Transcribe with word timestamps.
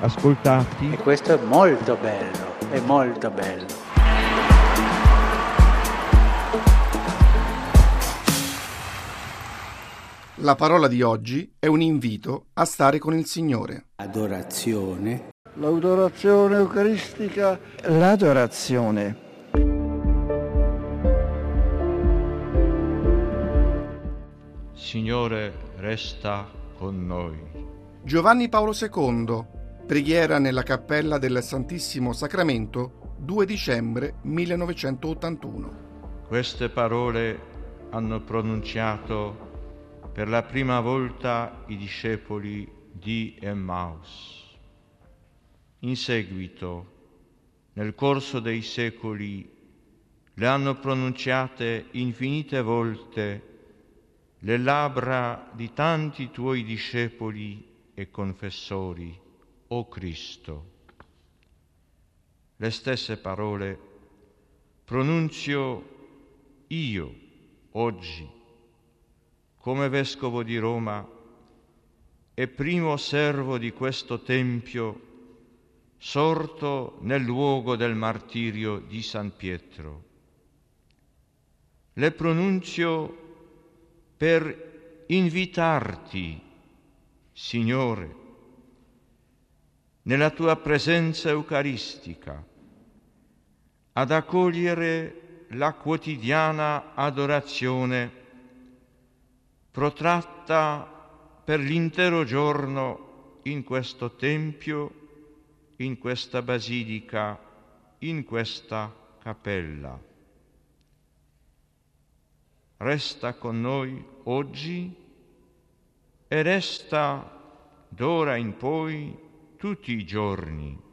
ascoltati. 0.00 0.92
E 0.92 0.96
questo 0.98 1.34
è 1.34 1.42
molto 1.44 1.96
bello, 1.96 2.58
è 2.70 2.80
molto 2.80 3.30
bello. 3.30 3.88
La 10.42 10.54
parola 10.54 10.88
di 10.88 11.02
oggi 11.02 11.54
è 11.58 11.66
un 11.66 11.82
invito 11.82 12.46
a 12.54 12.64
stare 12.64 12.98
con 12.98 13.14
il 13.14 13.26
Signore. 13.26 13.88
Adorazione. 13.96 15.28
L'adorazione 15.54 16.56
eucaristica, 16.56 17.58
L'adorazione. 17.82 19.28
Signore, 24.72 25.52
resta 25.76 26.48
con 26.78 27.06
noi. 27.06 27.38
Giovanni 28.02 28.48
Paolo 28.48 28.72
II, 28.72 29.44
preghiera 29.90 30.38
nella 30.38 30.62
cappella 30.62 31.18
del 31.18 31.42
Santissimo 31.42 32.12
Sacramento, 32.12 33.16
2 33.18 33.44
dicembre 33.44 34.18
1981. 34.22 36.26
Queste 36.28 36.68
parole 36.68 37.88
hanno 37.90 38.22
pronunciato 38.22 39.98
per 40.12 40.28
la 40.28 40.44
prima 40.44 40.78
volta 40.78 41.64
i 41.66 41.76
discepoli 41.76 42.70
di 42.92 43.36
Emmaus. 43.40 44.56
In 45.80 45.96
seguito, 45.96 46.92
nel 47.72 47.96
corso 47.96 48.38
dei 48.38 48.62
secoli, 48.62 49.52
le 50.34 50.46
hanno 50.46 50.78
pronunciate 50.78 51.86
infinite 51.90 52.62
volte 52.62 53.42
le 54.38 54.56
labbra 54.56 55.50
di 55.52 55.72
tanti 55.72 56.30
tuoi 56.30 56.62
discepoli 56.62 57.90
e 57.92 58.08
confessori, 58.08 59.28
o 59.72 59.88
Cristo. 59.88 60.78
Le 62.56 62.70
stesse 62.70 63.16
parole 63.16 63.78
pronunzio 64.84 65.98
io 66.66 67.14
oggi 67.72 68.28
come 69.56 69.88
vescovo 69.88 70.42
di 70.42 70.58
Roma 70.58 71.06
e 72.34 72.48
primo 72.48 72.96
servo 72.96 73.58
di 73.58 73.72
questo 73.72 74.22
Tempio 74.22 75.08
sorto 75.98 76.96
nel 77.02 77.22
luogo 77.22 77.76
del 77.76 77.94
martirio 77.94 78.78
di 78.78 79.02
San 79.02 79.36
Pietro. 79.36 80.04
Le 81.92 82.10
pronunzio 82.12 83.18
per 84.16 85.04
invitarti, 85.08 86.40
Signore, 87.32 88.16
nella 90.10 90.30
tua 90.30 90.56
presenza 90.56 91.28
eucaristica, 91.28 92.44
ad 93.92 94.10
accogliere 94.10 95.44
la 95.50 95.72
quotidiana 95.74 96.94
adorazione 96.96 98.10
protratta 99.70 100.82
per 101.44 101.60
l'intero 101.60 102.24
giorno 102.24 103.38
in 103.44 103.62
questo 103.62 104.16
Tempio, 104.16 104.94
in 105.76 105.96
questa 105.96 106.42
basilica, 106.42 107.38
in 107.98 108.24
questa 108.24 108.92
cappella. 109.22 109.96
Resta 112.78 113.34
con 113.34 113.60
noi 113.60 114.04
oggi 114.24 114.92
e 116.26 116.42
resta 116.42 117.38
d'ora 117.88 118.34
in 118.34 118.56
poi 118.56 119.28
tutti 119.60 119.92
i 119.92 120.06
giorni. 120.06 120.88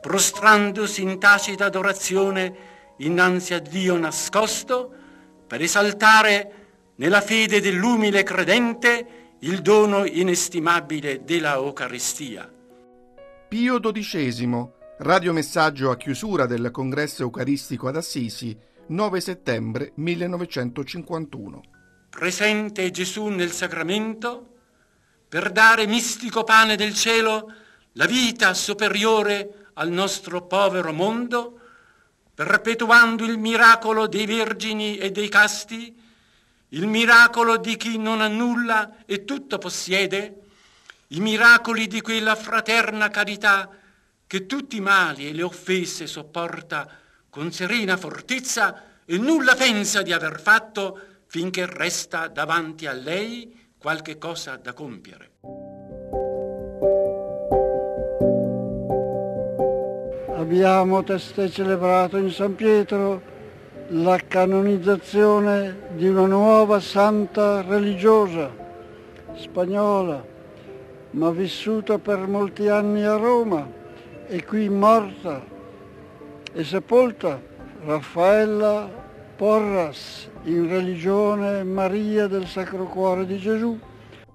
prostrandosi 0.00 1.02
in 1.02 1.18
tacita 1.18 1.66
adorazione 1.66 2.94
innanzi 3.00 3.52
a 3.52 3.58
Dio 3.58 3.98
nascosto, 3.98 4.90
per 5.46 5.60
esaltare 5.60 6.52
nella 6.96 7.20
fede 7.20 7.60
dell'umile 7.60 8.22
credente 8.22 9.36
il 9.40 9.60
dono 9.60 10.06
inestimabile 10.06 11.22
della 11.22 11.52
Eucaristia. 11.56 12.50
Pio 13.46 13.78
XII, 13.78 14.68
radiomessaggio 14.98 15.90
a 15.90 15.98
chiusura 15.98 16.46
del 16.46 16.70
congresso 16.70 17.22
eucaristico 17.24 17.88
ad 17.88 17.96
Assisi, 17.96 18.58
9 18.90 19.20
settembre 19.20 19.92
1951. 19.94 21.62
Presente 22.10 22.90
Gesù 22.90 23.28
nel 23.28 23.52
sacramento, 23.52 24.56
per 25.28 25.52
dare 25.52 25.86
mistico 25.86 26.42
pane 26.42 26.74
del 26.74 26.92
cielo 26.92 27.52
la 27.92 28.06
vita 28.06 28.52
superiore 28.52 29.68
al 29.74 29.90
nostro 29.90 30.44
povero 30.44 30.92
mondo, 30.92 31.60
perpetuando 32.34 33.24
il 33.24 33.38
miracolo 33.38 34.08
dei 34.08 34.26
vergini 34.26 34.98
e 34.98 35.12
dei 35.12 35.28
casti, 35.28 35.96
il 36.70 36.86
miracolo 36.88 37.58
di 37.58 37.76
chi 37.76 37.96
non 37.96 38.20
ha 38.20 38.26
nulla 38.26 39.04
e 39.06 39.24
tutto 39.24 39.58
possiede, 39.58 40.40
i 41.08 41.20
miracoli 41.20 41.86
di 41.86 42.00
quella 42.00 42.34
fraterna 42.34 43.08
carità 43.08 43.70
che 44.26 44.46
tutti 44.46 44.78
i 44.78 44.80
mali 44.80 45.28
e 45.28 45.32
le 45.32 45.44
offese 45.44 46.08
sopporta 46.08 46.98
con 47.30 47.52
serena 47.52 47.96
fortezza 47.96 48.82
e 49.06 49.16
nulla 49.16 49.54
pensa 49.54 50.02
di 50.02 50.12
aver 50.12 50.40
fatto 50.40 51.00
finché 51.26 51.64
resta 51.66 52.28
davanti 52.28 52.86
a 52.86 52.92
lei 52.92 53.72
qualche 53.78 54.18
cosa 54.18 54.56
da 54.56 54.72
compiere. 54.72 55.30
abbiamo 60.50 61.04
testé 61.04 61.48
celebrato 61.48 62.16
in 62.16 62.28
San 62.32 62.56
Pietro 62.56 63.22
la 63.90 64.18
canonizzazione 64.26 65.90
di 65.94 66.08
una 66.08 66.26
nuova 66.26 66.80
santa 66.80 67.62
religiosa 67.62 68.50
spagnola, 69.34 70.24
ma 71.10 71.30
vissuta 71.30 71.98
per 71.98 72.26
molti 72.26 72.66
anni 72.66 73.04
a 73.04 73.14
Roma 73.14 73.64
e 74.26 74.44
qui 74.44 74.68
morta 74.68 75.40
e 76.52 76.64
sepolta, 76.64 77.40
Raffaella 77.84 78.90
Porras, 79.36 80.28
in 80.44 80.68
religione 80.68 81.62
Maria 81.64 82.26
del 82.26 82.46
Sacro 82.46 82.84
Cuore 82.86 83.24
di 83.24 83.38
Gesù. 83.38 83.78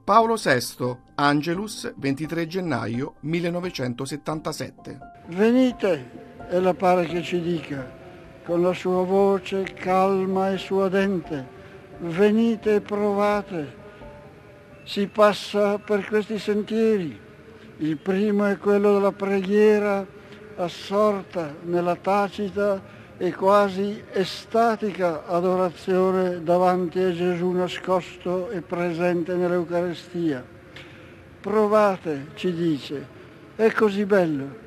Paolo 0.03 0.35
VI, 0.35 0.95
Angelus, 1.15 1.93
23 1.95 2.47
gennaio 2.47 3.15
1977. 3.19 4.99
Venite, 5.27 6.09
ella 6.49 6.73
pare 6.73 7.05
che 7.05 7.21
ci 7.21 7.41
dica, 7.41 7.91
con 8.45 8.61
la 8.61 8.73
sua 8.73 9.03
voce 9.03 9.63
calma 9.63 10.51
e 10.51 10.57
suadente, 10.57 11.47
venite 11.99 12.75
e 12.75 12.81
provate. 12.81 13.83
Si 14.83 15.07
passa 15.07 15.79
per 15.79 16.05
questi 16.05 16.37
sentieri. 16.39 17.19
Il 17.77 17.97
primo 17.97 18.45
è 18.45 18.57
quello 18.57 18.93
della 18.93 19.11
preghiera 19.11 20.14
assorta 20.55 21.53
nella 21.63 21.95
tacita 21.95 22.81
e 23.17 23.33
quasi 23.33 24.03
estatica 24.11 25.25
adorazione 25.25 26.43
davanti 26.43 26.99
a 26.99 27.13
Gesù 27.13 27.51
nascosto 27.51 28.49
e 28.49 28.61
presente 28.61 29.35
nell'Eucaristia. 29.35 30.43
Provate, 31.39 32.27
ci 32.35 32.53
dice, 32.53 33.07
è 33.55 33.71
così 33.71 34.05
bello. 34.05 34.63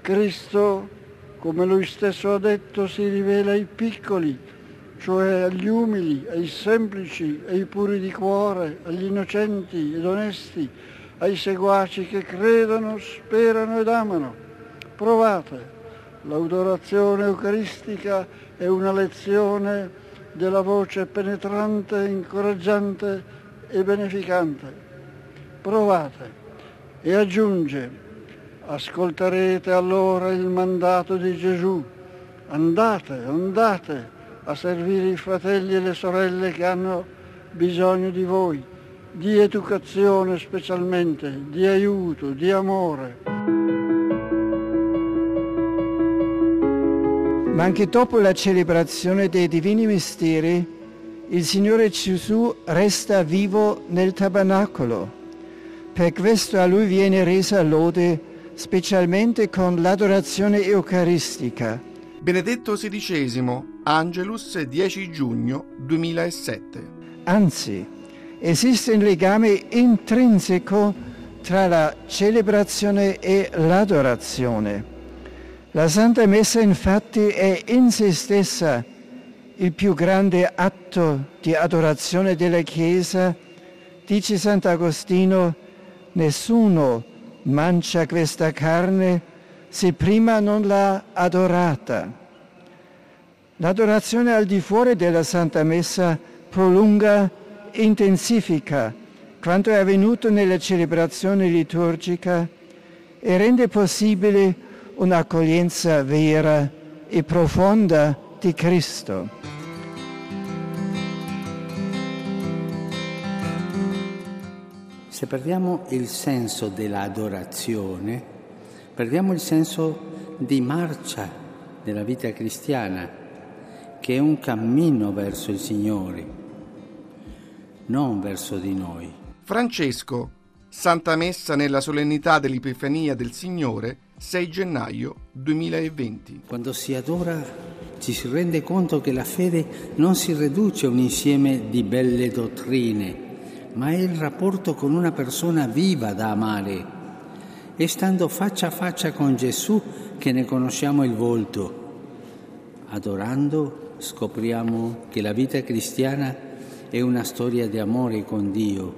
Cristo, 0.00 0.88
come 1.38 1.64
lui 1.64 1.84
stesso 1.84 2.34
ha 2.34 2.38
detto, 2.38 2.86
si 2.86 3.08
rivela 3.08 3.52
ai 3.52 3.64
piccoli, 3.64 4.38
cioè 4.98 5.42
agli 5.42 5.66
umili, 5.66 6.26
ai 6.30 6.46
semplici, 6.46 7.42
ai 7.48 7.64
puri 7.64 7.98
di 7.98 8.12
cuore, 8.12 8.78
agli 8.84 9.04
innocenti 9.04 9.94
ed 9.94 10.04
onesti, 10.04 10.68
ai 11.18 11.36
seguaci 11.36 12.06
che 12.06 12.22
credono, 12.22 12.98
sperano 12.98 13.80
ed 13.80 13.88
amano. 13.88 14.46
Provate. 14.98 15.76
L'adorazione 16.22 17.26
eucaristica 17.26 18.26
è 18.56 18.66
una 18.66 18.90
lezione 18.90 19.88
della 20.32 20.60
voce 20.60 21.06
penetrante, 21.06 22.04
incoraggiante 22.08 23.22
e 23.68 23.84
beneficante. 23.84 24.74
Provate 25.60 26.32
e 27.00 27.14
aggiunge, 27.14 27.88
ascolterete 28.66 29.70
allora 29.70 30.32
il 30.32 30.46
mandato 30.46 31.16
di 31.16 31.36
Gesù, 31.36 31.80
andate, 32.48 33.22
andate 33.24 34.10
a 34.42 34.54
servire 34.56 35.10
i 35.10 35.16
fratelli 35.16 35.76
e 35.76 35.80
le 35.80 35.94
sorelle 35.94 36.50
che 36.50 36.64
hanno 36.64 37.06
bisogno 37.52 38.10
di 38.10 38.24
voi, 38.24 38.60
di 39.12 39.38
educazione 39.38 40.38
specialmente, 40.38 41.40
di 41.50 41.64
aiuto, 41.68 42.30
di 42.30 42.50
amore. 42.50 43.37
Ma 47.58 47.64
anche 47.64 47.88
dopo 47.88 48.20
la 48.20 48.32
celebrazione 48.32 49.28
dei 49.28 49.48
divini 49.48 49.84
misteri, 49.84 50.64
il 51.30 51.44
Signore 51.44 51.88
Gesù 51.90 52.54
resta 52.66 53.24
vivo 53.24 53.82
nel 53.88 54.12
tabernacolo. 54.12 55.10
Per 55.92 56.12
questo 56.12 56.60
a 56.60 56.66
Lui 56.66 56.86
viene 56.86 57.24
resa 57.24 57.60
lode 57.62 58.52
specialmente 58.54 59.50
con 59.50 59.82
l'adorazione 59.82 60.62
eucaristica. 60.62 61.82
Benedetto 62.20 62.74
XVI, 62.74 63.62
Angelus 63.82 64.60
10 64.60 65.10
giugno 65.10 65.64
2007. 65.78 66.88
Anzi, 67.24 67.84
esiste 68.38 68.92
un 68.92 69.00
legame 69.00 69.64
intrinseco 69.70 70.94
tra 71.42 71.66
la 71.66 71.92
celebrazione 72.06 73.18
e 73.18 73.50
l'adorazione. 73.52 74.97
La 75.72 75.86
Santa 75.86 76.24
Messa 76.24 76.62
infatti 76.62 77.26
è 77.28 77.60
in 77.66 77.90
se 77.90 78.10
stessa 78.12 78.82
il 79.56 79.72
più 79.74 79.92
grande 79.92 80.50
atto 80.52 81.26
di 81.42 81.54
adorazione 81.54 82.36
della 82.36 82.62
Chiesa. 82.62 83.36
Dice 84.06 84.38
Sant'Agostino, 84.38 85.54
nessuno 86.12 87.04
mangia 87.42 88.06
questa 88.06 88.50
carne 88.50 89.20
se 89.68 89.92
prima 89.92 90.40
non 90.40 90.66
l'ha 90.66 91.04
adorata. 91.12 92.10
L'adorazione 93.56 94.32
al 94.32 94.46
di 94.46 94.60
fuori 94.60 94.96
della 94.96 95.22
Santa 95.22 95.62
Messa 95.64 96.18
prolunga, 96.48 97.30
intensifica 97.72 98.94
quanto 99.38 99.68
è 99.68 99.74
avvenuto 99.74 100.30
nella 100.30 100.58
celebrazione 100.58 101.46
liturgica 101.48 102.48
e 103.20 103.36
rende 103.36 103.68
possibile 103.68 104.67
un'accoglienza 104.98 106.02
vera 106.02 106.68
e 107.06 107.22
profonda 107.22 108.18
di 108.40 108.52
Cristo. 108.52 109.28
Se 115.08 115.26
perdiamo 115.26 115.84
il 115.90 116.08
senso 116.08 116.68
dell'adorazione, 116.68 118.22
perdiamo 118.92 119.32
il 119.32 119.40
senso 119.40 120.36
di 120.36 120.60
marcia 120.60 121.30
della 121.84 122.02
vita 122.02 122.32
cristiana, 122.32 123.08
che 124.00 124.16
è 124.16 124.18
un 124.18 124.40
cammino 124.40 125.12
verso 125.12 125.52
il 125.52 125.58
Signore, 125.58 126.26
non 127.86 128.20
verso 128.20 128.58
di 128.58 128.74
noi. 128.74 129.12
Francesco, 129.44 130.30
Santa 130.68 131.14
Messa 131.14 131.54
nella 131.54 131.80
solennità 131.80 132.40
dell'Epifania 132.40 133.14
del 133.14 133.32
Signore, 133.32 134.06
6 134.20 134.48
gennaio 134.48 135.14
2020. 135.30 136.40
Quando 136.44 136.72
si 136.72 136.92
adora 136.92 137.40
ci 137.98 138.12
si 138.12 138.28
rende 138.28 138.64
conto 138.64 139.00
che 139.00 139.12
la 139.12 139.22
fede 139.22 139.92
non 139.94 140.16
si 140.16 140.34
riduce 140.34 140.86
a 140.86 140.88
un 140.88 140.98
insieme 140.98 141.68
di 141.70 141.84
belle 141.84 142.28
dottrine, 142.28 143.16
ma 143.74 143.90
è 143.90 143.96
il 143.96 144.16
rapporto 144.16 144.74
con 144.74 144.92
una 144.92 145.12
persona 145.12 145.68
viva 145.68 146.14
da 146.14 146.30
amare. 146.30 146.96
È 147.76 147.86
stando 147.86 148.26
faccia 148.26 148.66
a 148.66 148.70
faccia 148.70 149.12
con 149.12 149.36
Gesù 149.36 149.80
che 150.18 150.32
ne 150.32 150.44
conosciamo 150.44 151.04
il 151.04 151.14
volto. 151.14 151.86
Adorando 152.88 153.92
scopriamo 153.98 155.04
che 155.10 155.22
la 155.22 155.32
vita 155.32 155.62
cristiana 155.62 156.34
è 156.90 157.00
una 157.00 157.22
storia 157.22 157.68
di 157.68 157.78
amore 157.78 158.24
con 158.24 158.50
Dio, 158.50 158.94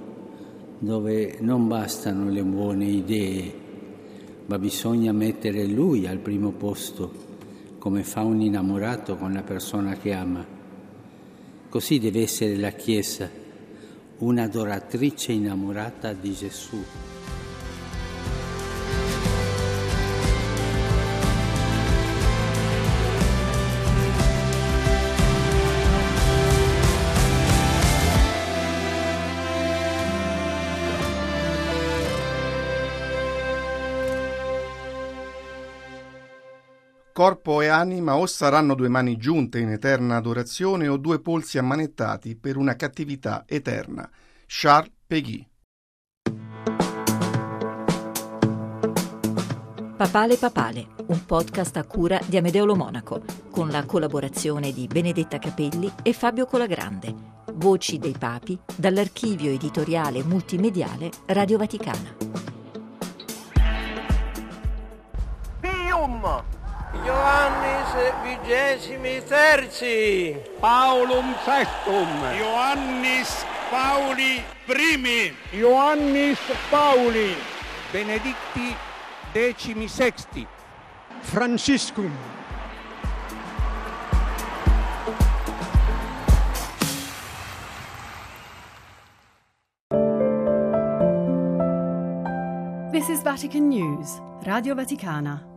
dove 0.79 1.37
non 1.41 1.67
bastano 1.67 2.27
le 2.27 2.41
buone 2.41 2.85
idee, 2.85 3.69
ma 4.51 4.59
bisogna 4.59 5.13
mettere 5.13 5.65
lui 5.65 6.05
al 6.05 6.17
primo 6.17 6.51
posto, 6.51 7.09
come 7.77 8.03
fa 8.03 8.23
un 8.23 8.41
innamorato 8.41 9.15
con 9.15 9.31
la 9.31 9.43
persona 9.43 9.95
che 9.95 10.11
ama. 10.11 10.45
Così 11.69 11.99
deve 11.99 12.23
essere 12.23 12.57
la 12.57 12.71
Chiesa, 12.71 13.29
un'adoratrice 14.17 15.31
innamorata 15.31 16.11
di 16.11 16.33
Gesù. 16.33 16.83
Corpo 37.21 37.61
e 37.61 37.67
anima 37.67 38.15
o 38.15 38.25
saranno 38.25 38.73
due 38.73 38.87
mani 38.87 39.15
giunte 39.15 39.59
in 39.59 39.69
eterna 39.69 40.15
adorazione 40.15 40.87
o 40.87 40.97
due 40.97 41.19
polsi 41.19 41.59
ammanettati 41.59 42.35
per 42.35 42.57
una 42.57 42.75
cattività 42.75 43.43
eterna. 43.45 44.09
Charles 44.47 44.91
Peguy. 45.05 45.47
Papale 49.95 50.37
Papale, 50.37 50.87
un 51.09 51.23
podcast 51.23 51.77
a 51.77 51.83
cura 51.83 52.19
di 52.25 52.37
Amedeo 52.37 52.75
Monaco, 52.75 53.21
con 53.51 53.69
la 53.69 53.85
collaborazione 53.85 54.71
di 54.71 54.87
Benedetta 54.87 55.37
Capelli 55.37 55.91
e 56.01 56.13
Fabio 56.13 56.47
Colagrande. 56.47 57.13
Voci 57.53 57.99
dei 57.99 58.15
Papi 58.17 58.57
dall'archivio 58.75 59.51
editoriale 59.51 60.23
multimediale 60.23 61.11
Radio 61.27 61.59
Vaticana. 61.59 62.15
Pium! 65.59 66.50
Ioannis 66.93 67.91
vigesimi 68.23 69.21
terzi. 69.27 70.35
Paulum 70.59 71.33
sextum. 71.45 72.09
Ioannis 72.39 73.45
Pauli 73.71 74.43
primi. 74.67 75.31
Ioannis 75.53 76.39
Pauli. 76.69 77.35
Benedicti 77.93 78.75
decimi 79.33 79.87
sexti. 79.87 80.47
Franciscum. 81.21 82.11
This 92.91 93.07
is 93.09 93.23
Vatican 93.23 93.69
News, 93.69 94.19
Radio 94.45 94.75
Vaticana. 94.75 95.50